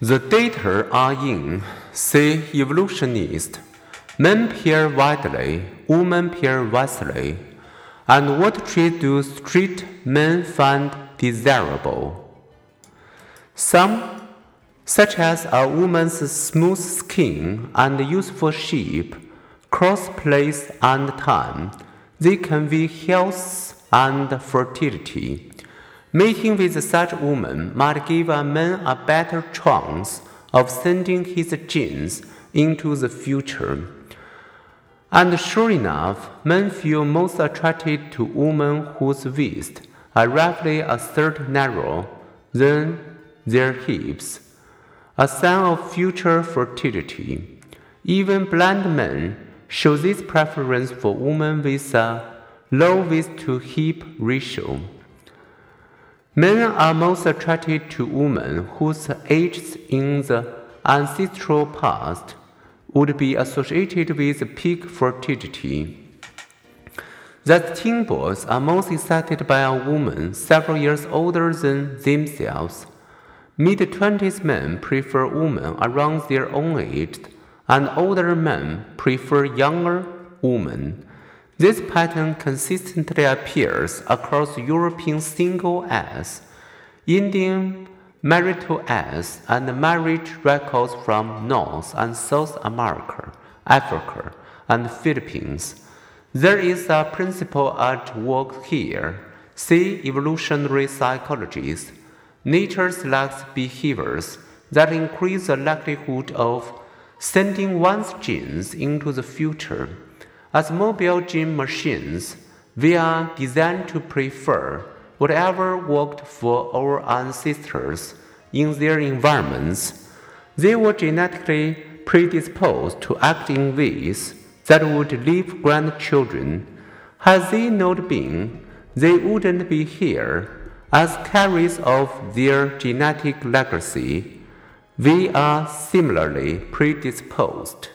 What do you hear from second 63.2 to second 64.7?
associated with